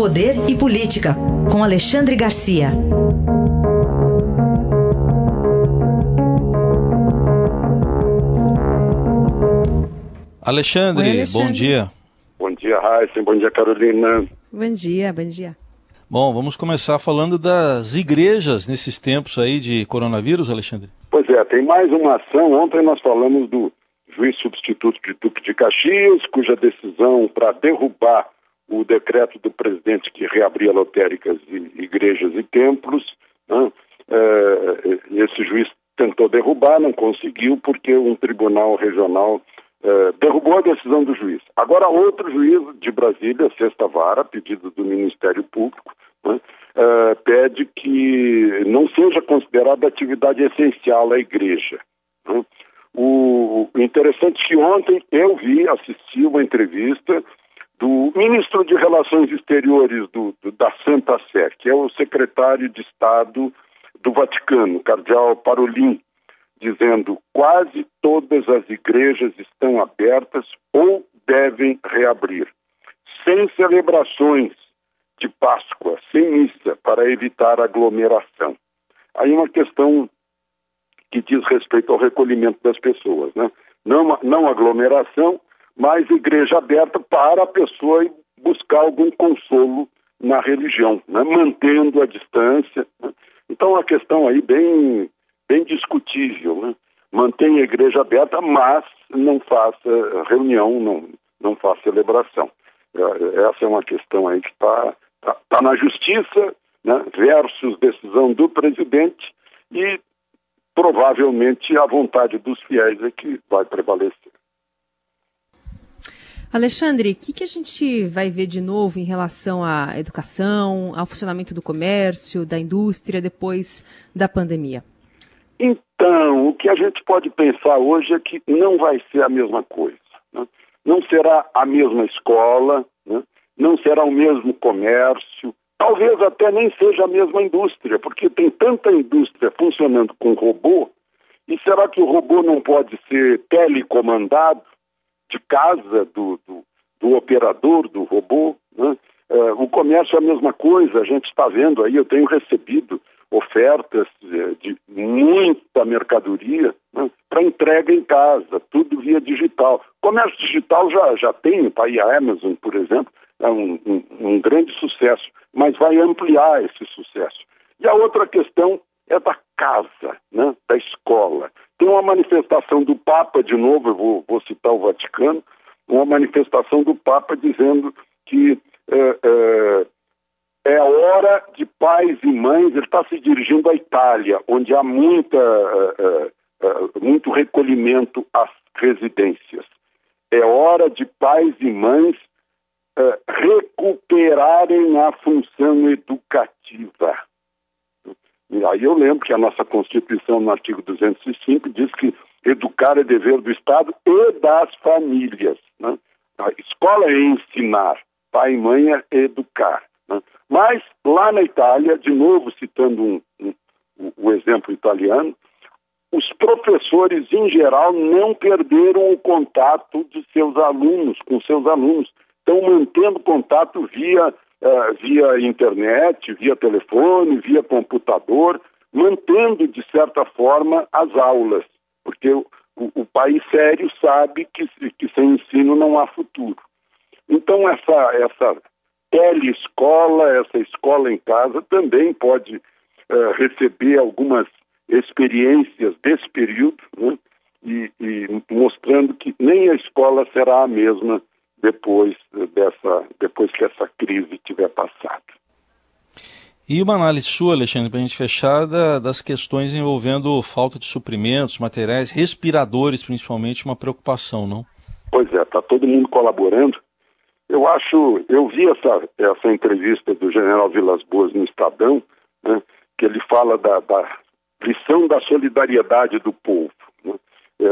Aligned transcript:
Poder 0.00 0.48
e 0.48 0.56
Política, 0.56 1.14
com 1.52 1.62
Alexandre 1.62 2.16
Garcia. 2.16 2.68
Alexandre, 10.40 11.04
Oi, 11.04 11.10
Alexandre. 11.18 11.44
bom 11.44 11.52
dia. 11.52 11.90
Bom 12.38 12.50
dia, 12.52 12.80
Raíssa. 12.80 13.22
Bom 13.22 13.36
dia, 13.36 13.50
Carolina. 13.50 14.24
Bom 14.50 14.72
dia, 14.72 15.12
bom 15.12 15.28
dia. 15.28 15.54
Bom, 16.08 16.32
vamos 16.32 16.56
começar 16.56 16.98
falando 16.98 17.38
das 17.38 17.94
igrejas 17.94 18.66
nesses 18.66 18.98
tempos 18.98 19.36
aí 19.36 19.60
de 19.60 19.84
coronavírus, 19.84 20.48
Alexandre. 20.48 20.88
Pois 21.10 21.28
é, 21.28 21.44
tem 21.44 21.62
mais 21.62 21.92
uma 21.92 22.16
ação. 22.16 22.54
Ontem 22.54 22.82
nós 22.82 22.98
falamos 23.02 23.50
do 23.50 23.70
juiz 24.16 24.34
substituto 24.38 24.98
de 25.06 25.14
Duque 25.20 25.42
de 25.42 25.52
Caxias, 25.52 26.22
cuja 26.32 26.56
decisão 26.56 27.28
para 27.34 27.52
derrubar 27.52 28.26
o 28.70 28.84
decreto 28.84 29.38
do 29.40 29.50
presidente 29.50 30.10
que 30.12 30.26
reabria 30.26 30.72
lotéricas, 30.72 31.38
igrejas 31.74 32.32
e 32.34 32.42
templos, 32.44 33.04
né? 33.48 33.72
é, 34.08 35.22
esse 35.24 35.44
juiz 35.44 35.68
tentou 35.96 36.28
derrubar, 36.28 36.80
não 36.80 36.92
conseguiu, 36.92 37.58
porque 37.58 37.94
um 37.94 38.14
tribunal 38.14 38.76
regional 38.76 39.42
é, 39.82 40.12
derrubou 40.20 40.58
a 40.58 40.62
decisão 40.62 41.04
do 41.04 41.14
juiz. 41.14 41.42
Agora, 41.56 41.88
outro 41.88 42.30
juiz 42.30 42.78
de 42.78 42.90
Brasília, 42.90 43.50
sexta 43.58 43.86
vara, 43.88 44.24
pedido 44.24 44.70
do 44.70 44.84
Ministério 44.84 45.42
Público, 45.42 45.92
né, 46.24 46.40
é, 46.74 47.14
pede 47.16 47.66
que 47.66 48.64
não 48.66 48.88
seja 48.90 49.20
considerada 49.20 49.88
atividade 49.88 50.42
essencial 50.42 51.12
a 51.12 51.18
igreja. 51.18 51.80
Né. 52.26 52.44
O, 52.94 53.68
interessante 53.76 54.42
é 54.42 54.48
que 54.48 54.56
ontem 54.56 55.02
eu 55.12 55.36
vi, 55.36 55.68
assisti 55.68 56.24
uma 56.24 56.42
entrevista 56.42 57.22
do 57.80 58.12
ministro 58.14 58.62
de 58.64 58.74
Relações 58.74 59.32
Exteriores 59.32 60.06
do, 60.10 60.36
do, 60.42 60.52
da 60.52 60.70
Santa 60.84 61.18
Sé, 61.32 61.48
que 61.58 61.70
é 61.70 61.74
o 61.74 61.88
secretário 61.88 62.68
de 62.68 62.82
Estado 62.82 63.52
do 64.02 64.12
Vaticano, 64.12 64.80
cardeal 64.80 65.34
Parolin, 65.34 65.98
dizendo 66.60 67.18
quase 67.32 67.86
todas 68.02 68.46
as 68.50 68.68
igrejas 68.68 69.32
estão 69.38 69.80
abertas 69.80 70.44
ou 70.74 71.06
devem 71.26 71.80
reabrir, 71.90 72.46
sem 73.24 73.48
celebrações 73.56 74.52
de 75.18 75.28
Páscoa, 75.28 75.98
sem 76.12 76.30
missa, 76.30 76.76
para 76.82 77.10
evitar 77.10 77.60
aglomeração. 77.60 78.56
Aí 79.14 79.32
uma 79.32 79.48
questão 79.48 80.08
que 81.10 81.22
diz 81.22 81.42
respeito 81.48 81.92
ao 81.92 81.98
recolhimento 81.98 82.58
das 82.62 82.78
pessoas, 82.78 83.34
né? 83.34 83.50
Não, 83.84 84.18
não 84.22 84.46
aglomeração, 84.46 85.40
mas 85.76 86.08
igreja 86.10 86.58
aberta 86.58 86.98
para 87.00 87.42
a 87.42 87.46
pessoa 87.46 88.06
buscar 88.42 88.80
algum 88.80 89.10
consolo 89.10 89.88
na 90.20 90.40
religião, 90.40 91.02
né? 91.08 91.22
mantendo 91.24 92.02
a 92.02 92.06
distância. 92.06 92.86
Né? 93.02 93.12
Então, 93.48 93.76
a 93.76 93.84
questão 93.84 94.28
aí 94.28 94.40
bem 94.40 95.10
bem 95.48 95.64
discutível. 95.64 96.56
Né? 96.62 96.74
Mantenha 97.10 97.60
a 97.60 97.64
igreja 97.64 98.00
aberta, 98.00 98.40
mas 98.40 98.84
não 99.10 99.40
faça 99.40 100.22
reunião, 100.28 100.78
não, 100.78 101.08
não 101.40 101.56
faça 101.56 101.82
celebração. 101.82 102.48
É, 102.94 103.40
essa 103.48 103.64
é 103.64 103.66
uma 103.66 103.82
questão 103.82 104.28
aí 104.28 104.40
que 104.40 104.50
está 104.50 104.94
tá, 105.20 105.36
tá 105.48 105.62
na 105.62 105.74
justiça, 105.74 106.54
né, 106.84 107.04
versus 107.16 107.78
decisão 107.78 108.32
do 108.32 108.48
presidente 108.48 109.34
e 109.72 110.00
provavelmente 110.74 111.76
a 111.76 111.84
vontade 111.86 112.38
dos 112.38 112.60
fiéis 112.62 113.02
é 113.02 113.10
que 113.10 113.40
vai 113.50 113.64
prevalecer. 113.64 114.29
Alexandre, 116.52 117.12
o 117.12 117.14
que, 117.14 117.32
que, 117.32 117.44
a 117.44 117.46
gente 117.46 118.08
vai 118.08 118.28
ver 118.28 118.46
de 118.46 118.60
novo 118.60 118.98
em 118.98 119.04
relação 119.04 119.62
à 119.62 119.96
educação, 119.96 120.92
ao 120.96 121.06
funcionamento 121.06 121.54
do 121.54 121.62
comércio, 121.62 122.44
da 122.44 122.58
indústria 122.58 123.22
depois 123.22 123.84
da 124.14 124.28
pandemia? 124.28 124.82
Então, 125.60 126.48
o 126.48 126.54
que 126.54 126.68
a 126.68 126.74
gente 126.74 127.04
pode 127.04 127.30
pensar 127.30 127.78
hoje 127.78 128.12
é 128.12 128.18
que 128.18 128.42
não 128.48 128.78
vai 128.78 129.00
ser 129.12 129.22
a 129.22 129.28
mesma 129.28 129.62
coisa. 129.62 129.96
Né? 130.32 130.44
Não 130.84 131.00
será 131.02 131.46
a 131.54 131.64
mesma 131.64 132.04
escola, 132.06 132.84
né? 133.06 133.22
não 133.56 133.78
será 133.78 134.02
o 134.02 134.10
mesmo 134.10 134.52
comércio, 134.54 135.54
talvez 135.78 136.20
até 136.20 136.50
nem 136.50 136.72
seja 136.80 137.04
a 137.04 137.08
mesma 137.08 137.42
indústria, 137.42 137.96
porque 137.96 138.28
tem 138.28 138.50
tanta 138.50 138.90
indústria 138.90 139.52
funcionando 139.56 140.12
com 140.18 140.34
robô, 140.34 140.90
e 141.46 141.56
será 141.60 141.86
que 141.88 142.00
o 142.00 142.10
robô 142.10 142.42
não 142.42 142.60
pode 142.60 142.98
ser 143.08 143.40
telecomandado 143.48 144.62
de 145.30 145.38
casa 145.40 146.04
do, 146.06 146.38
do, 146.46 146.64
do 147.00 147.16
operador 147.16 147.88
do 147.88 148.04
robô? 148.04 148.56
Né? 148.76 148.96
Uh, 149.30 149.62
o 149.62 149.68
comércio 149.68 150.16
é 150.16 150.18
a 150.18 150.22
mesma 150.22 150.52
coisa, 150.52 151.00
a 151.00 151.04
gente 151.04 151.26
está 151.26 151.48
vendo 151.48 151.84
aí, 151.84 151.94
eu 151.94 152.04
tenho 152.04 152.26
recebido 152.26 153.00
ofertas 153.30 154.08
eh, 154.24 154.56
de 154.60 154.76
muita 154.88 155.84
mercadoria 155.84 156.74
né, 156.92 157.08
para 157.28 157.42
entrega 157.42 157.92
em 157.92 158.02
casa, 158.02 158.60
tudo 158.70 158.98
via 159.00 159.20
digital. 159.20 159.84
Comércio 160.00 160.36
digital 160.38 160.90
já, 160.90 161.14
já 161.14 161.32
tem, 161.32 161.70
tá 161.70 161.84
aí 161.84 162.00
a 162.00 162.16
Amazon, 162.16 162.54
por 162.54 162.74
exemplo, 162.74 163.12
é 163.38 163.48
um, 163.48 163.78
um, 163.86 164.04
um 164.20 164.40
grande 164.40 164.72
sucesso, 164.80 165.22
mas 165.54 165.76
vai 165.78 165.96
ampliar 165.98 166.64
esse 166.64 166.84
sucesso. 166.86 167.38
E 167.78 167.88
a 167.88 167.94
outra 167.94 168.26
questão 168.26 168.80
é 169.08 169.18
da 169.20 169.36
casa, 169.60 170.16
né, 170.32 170.56
da 170.66 170.76
escola. 170.78 171.52
Tem 171.78 171.86
uma 171.86 172.00
manifestação 172.00 172.82
do 172.82 172.96
Papa, 172.96 173.42
de 173.42 173.54
novo, 173.54 173.90
eu 173.90 173.94
vou, 173.94 174.24
vou 174.26 174.40
citar 174.40 174.72
o 174.72 174.78
Vaticano, 174.78 175.44
uma 175.86 176.06
manifestação 176.06 176.82
do 176.82 176.94
Papa 176.94 177.36
dizendo 177.36 177.94
que 178.24 178.58
eh, 178.90 179.86
é 180.64 180.76
a 180.76 180.84
hora 180.84 181.44
de 181.56 181.66
pais 181.66 182.18
e 182.22 182.32
mães, 182.32 182.74
ele 182.74 182.84
está 182.84 183.04
se 183.04 183.20
dirigindo 183.20 183.68
à 183.68 183.74
Itália, 183.74 184.40
onde 184.48 184.74
há 184.74 184.82
muita, 184.82 185.38
uh, 185.38 187.00
muito 187.02 187.30
recolhimento 187.30 188.26
às 188.32 188.50
residências. 188.76 189.64
É 190.30 190.40
hora 190.40 190.88
de 190.88 191.04
pais 191.04 191.54
e 191.60 191.70
mães 191.70 192.16
recuperarem 193.28 194.98
a 194.98 195.12
função 195.12 195.88
educativa. 195.88 197.18
E 198.50 198.64
aí 198.64 198.82
eu 198.82 198.94
lembro 198.94 199.24
que 199.24 199.32
a 199.32 199.38
nossa 199.38 199.64
Constituição, 199.64 200.40
no 200.40 200.50
artigo 200.50 200.82
205, 200.82 201.68
diz 201.70 201.90
que 201.92 202.12
educar 202.44 202.98
é 202.98 203.04
dever 203.04 203.40
do 203.40 203.50
Estado 203.50 203.94
e 204.04 204.32
das 204.40 204.74
famílias. 204.76 205.58
Né? 205.78 205.96
A 206.38 206.50
escola 206.58 207.06
é 207.06 207.20
ensinar, 207.20 207.98
pai 208.32 208.54
e 208.54 208.58
mãe 208.58 208.92
é 208.92 209.04
educar. 209.12 209.84
Né? 210.08 210.20
Mas 210.48 210.82
lá 211.04 211.30
na 211.30 211.42
Itália, 211.42 211.96
de 211.96 212.10
novo 212.10 212.50
citando 212.58 213.02
um, 213.02 213.22
um, 213.40 213.54
o 214.16 214.32
exemplo 214.32 214.72
italiano, 214.72 215.34
os 216.12 216.32
professores 216.32 217.32
em 217.32 217.48
geral 217.50 217.92
não 217.92 218.34
perderam 218.34 219.12
o 219.12 219.18
contato 219.18 220.04
de 220.10 220.26
seus 220.32 220.56
alunos, 220.56 221.18
com 221.24 221.40
seus 221.40 221.64
alunos, 221.66 222.12
estão 222.38 222.60
mantendo 222.62 223.20
contato 223.20 223.88
via, 223.94 224.34
uh, 224.62 224.94
via 225.00 225.40
internet, 225.40 226.32
via 226.34 226.56
telefone, 226.56 227.38
via 227.38 227.62
computador, 227.62 228.60
mantendo 228.92 229.66
de 229.68 229.84
certa 229.90 230.24
forma 230.24 230.86
as 230.92 231.14
aulas, 231.16 231.64
porque 232.04 232.30
o, 232.30 232.46
o, 232.76 233.04
país 233.04 233.42
sério 233.50 233.90
sabe 234.00 234.46
que, 234.52 234.66
que 234.98 235.08
sem 235.14 235.34
ensino 235.34 235.76
não 235.76 235.98
há 235.98 236.06
futuro. 236.06 236.56
Então 237.28 237.68
essa, 237.68 238.10
essa 238.14 238.56
telescola, 239.10 240.38
essa 240.38 240.58
escola 240.58 241.12
em 241.12 241.18
casa, 241.18 241.62
também 241.62 242.12
pode 242.12 242.56
uh, 242.56 243.32
receber 243.36 243.98
algumas 243.98 244.46
experiências 244.88 245.94
desse 246.02 246.28
período, 246.30 246.82
né? 246.96 247.18
e, 247.64 247.92
e, 248.00 248.42
mostrando 248.50 249.14
que 249.14 249.34
nem 249.38 249.70
a 249.70 249.74
escola 249.74 250.26
será 250.32 250.62
a 250.62 250.68
mesma 250.68 251.22
depois 251.62 252.16
dessa, 252.54 253.06
depois 253.20 253.50
que 253.52 253.64
essa 253.64 253.88
crise 254.10 254.40
tiver 254.44 254.68
passado. 254.68 255.22
E 256.68 256.82
uma 256.82 256.94
análise 256.94 257.26
sua, 257.26 257.54
Alexandre, 257.54 257.90
para 257.90 257.98
a 257.98 258.02
gente 258.02 258.16
fechar, 258.16 258.66
da, 258.66 258.98
das 258.98 259.20
questões 259.20 259.74
envolvendo 259.74 260.40
falta 260.42 260.78
de 260.78 260.84
suprimentos, 260.84 261.58
materiais, 261.58 262.10
respiradores, 262.10 263.02
principalmente, 263.02 263.64
uma 263.64 263.74
preocupação, 263.74 264.46
não? 264.46 264.64
Pois 265.10 265.32
é, 265.32 265.42
está 265.42 265.60
todo 265.62 265.86
mundo 265.86 266.08
colaborando 266.08 266.78
eu 267.50 267.66
acho, 267.66 268.24
eu 268.28 268.46
vi 268.46 268.68
essa, 268.70 269.08
essa 269.18 269.52
entrevista 269.52 270.14
do 270.14 270.30
general 270.30 270.70
Vilas 270.70 271.02
Boas 271.02 271.32
no 271.32 271.44
Estadão, 271.44 272.00
né, 272.44 272.62
que 272.96 273.04
ele 273.04 273.20
fala 273.28 273.58
da, 273.58 273.80
da, 273.80 274.18
lição 274.62 275.08
da 275.08 275.20
solidariedade 275.22 276.20
do 276.20 276.32
povo. 276.32 276.70
Né. 277.04 277.14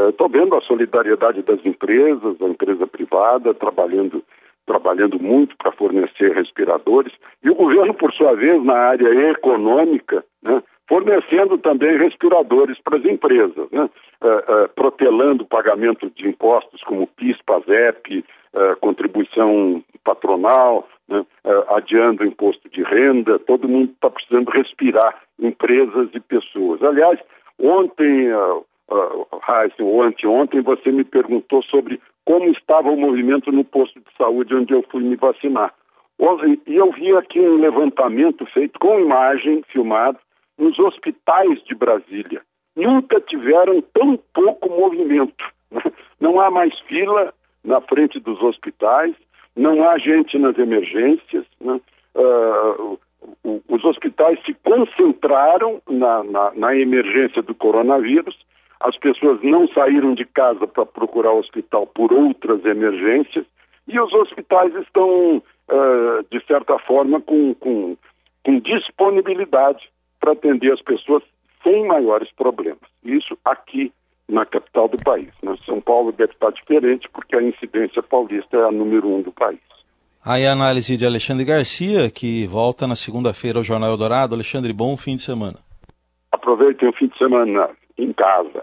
Estou 0.09 0.27
é, 0.27 0.29
vendo 0.29 0.53
a 0.53 0.61
solidariedade 0.61 1.41
das 1.43 1.65
empresas, 1.65 2.41
a 2.41 2.45
empresa 2.45 2.85
privada 2.85 3.53
trabalhando, 3.53 4.21
trabalhando 4.69 5.19
muito 5.19 5.57
para 5.57 5.71
fornecer 5.71 6.31
respiradores, 6.31 7.11
e 7.43 7.49
o 7.49 7.55
governo, 7.55 7.91
por 7.91 8.13
sua 8.13 8.35
vez, 8.35 8.63
na 8.63 8.75
área 8.75 9.31
econômica, 9.31 10.23
né, 10.43 10.61
fornecendo 10.87 11.57
também 11.57 11.97
respiradores 11.97 12.77
para 12.83 12.99
as 12.99 13.05
empresas, 13.05 13.67
né? 13.71 13.89
Uh, 14.21 14.65
uh, 14.65 14.69
protelando 14.75 15.43
o 15.43 15.47
pagamento 15.47 16.11
de 16.15 16.27
impostos 16.27 16.83
como 16.83 17.07
PIS, 17.07 17.37
PASEP, 17.45 18.23
uh, 18.53 18.75
contribuição 18.79 19.83
patronal, 20.03 20.87
né, 21.07 21.25
adiando 21.69 22.23
o 22.23 22.27
imposto 22.27 22.69
de 22.69 22.83
renda, 22.83 23.39
todo 23.39 23.67
mundo 23.67 23.91
está 23.93 24.09
precisando 24.09 24.49
respirar, 24.49 25.15
empresas 25.39 26.09
e 26.13 26.19
pessoas. 26.19 26.83
Aliás, 26.83 27.19
ontem, 27.59 28.29
uh, 28.91 29.85
ou 29.85 30.01
anteontem, 30.03 30.61
você 30.61 30.91
me 30.91 31.03
perguntou 31.03 31.63
sobre 31.63 31.99
como 32.25 32.49
estava 32.51 32.89
o 32.89 32.97
movimento 32.97 33.51
no 33.51 33.63
posto 33.63 33.99
de 33.99 34.17
saúde 34.17 34.55
onde 34.55 34.73
eu 34.73 34.83
fui 34.89 35.03
me 35.03 35.15
vacinar. 35.15 35.73
E 36.67 36.75
eu 36.75 36.91
vi 36.91 37.15
aqui 37.15 37.39
um 37.39 37.57
levantamento 37.57 38.45
feito 38.47 38.77
com 38.79 38.99
imagem 38.99 39.63
filmado 39.69 40.19
nos 40.57 40.77
hospitais 40.77 41.63
de 41.63 41.73
Brasília. 41.73 42.41
Nunca 42.75 43.21
tiveram 43.21 43.81
tão 43.93 44.19
pouco 44.33 44.69
movimento. 44.69 45.45
Né? 45.71 45.81
Não 46.19 46.39
há 46.39 46.51
mais 46.51 46.77
fila 46.81 47.33
na 47.63 47.79
frente 47.81 48.19
dos 48.19 48.41
hospitais, 48.41 49.15
não 49.55 49.87
há 49.87 49.97
gente 49.97 50.37
nas 50.37 50.57
emergências. 50.57 51.45
Né? 51.61 51.79
Uh, 52.15 52.99
os 53.69 53.83
hospitais 53.83 54.39
se 54.45 54.53
concentraram 54.55 55.81
na, 55.89 56.23
na, 56.23 56.51
na, 56.53 56.75
emergência 56.75 57.41
do 57.41 57.53
coronavírus, 57.53 58.37
as 58.79 58.97
pessoas 58.97 59.41
não 59.43 59.67
saíram 59.69 60.13
de 60.13 60.25
casa 60.25 60.65
para 60.65 60.85
procurar 60.85 61.33
o 61.33 61.39
hospital 61.39 61.85
por 61.87 62.13
outras 62.13 62.63
emergências, 62.65 63.45
e 63.87 63.99
os 63.99 64.13
hospitais 64.13 64.73
estão, 64.75 65.37
uh, 65.37 66.23
de 66.31 66.45
certa 66.45 66.77
forma, 66.79 67.19
com, 67.19 67.53
com, 67.55 67.97
com 68.45 68.59
disponibilidade 68.59 69.89
para 70.19 70.33
atender 70.33 70.71
as 70.71 70.81
pessoas 70.81 71.23
sem 71.63 71.87
maiores 71.87 72.31
problemas. 72.33 72.79
Isso 73.03 73.37
aqui 73.43 73.91
na 74.29 74.45
capital 74.45 74.87
do 74.87 74.97
país. 74.97 75.29
Né? 75.41 75.55
São 75.65 75.81
Paulo 75.81 76.11
deve 76.11 76.33
estar 76.33 76.51
diferente 76.51 77.09
porque 77.11 77.35
a 77.35 77.41
incidência 77.41 78.01
paulista 78.03 78.57
é 78.57 78.63
a 78.63 78.71
número 78.71 79.07
um 79.07 79.21
do 79.21 79.31
país. 79.31 79.59
Aí 80.23 80.45
a 80.45 80.51
análise 80.51 80.95
de 80.95 81.05
Alexandre 81.05 81.45
Garcia, 81.45 82.11
que 82.11 82.45
volta 82.45 82.85
na 82.85 82.95
segunda-feira 82.95 83.57
ao 83.57 83.63
Jornal 83.63 83.89
Eldorado. 83.89 84.35
Alexandre, 84.35 84.71
bom 84.71 84.95
fim 84.95 85.15
de 85.15 85.23
semana. 85.23 85.57
Aproveitem 86.31 86.87
o 86.87 86.93
fim 86.93 87.07
de 87.07 87.17
semana 87.17 87.69
em 88.03 88.13
casa. 88.13 88.61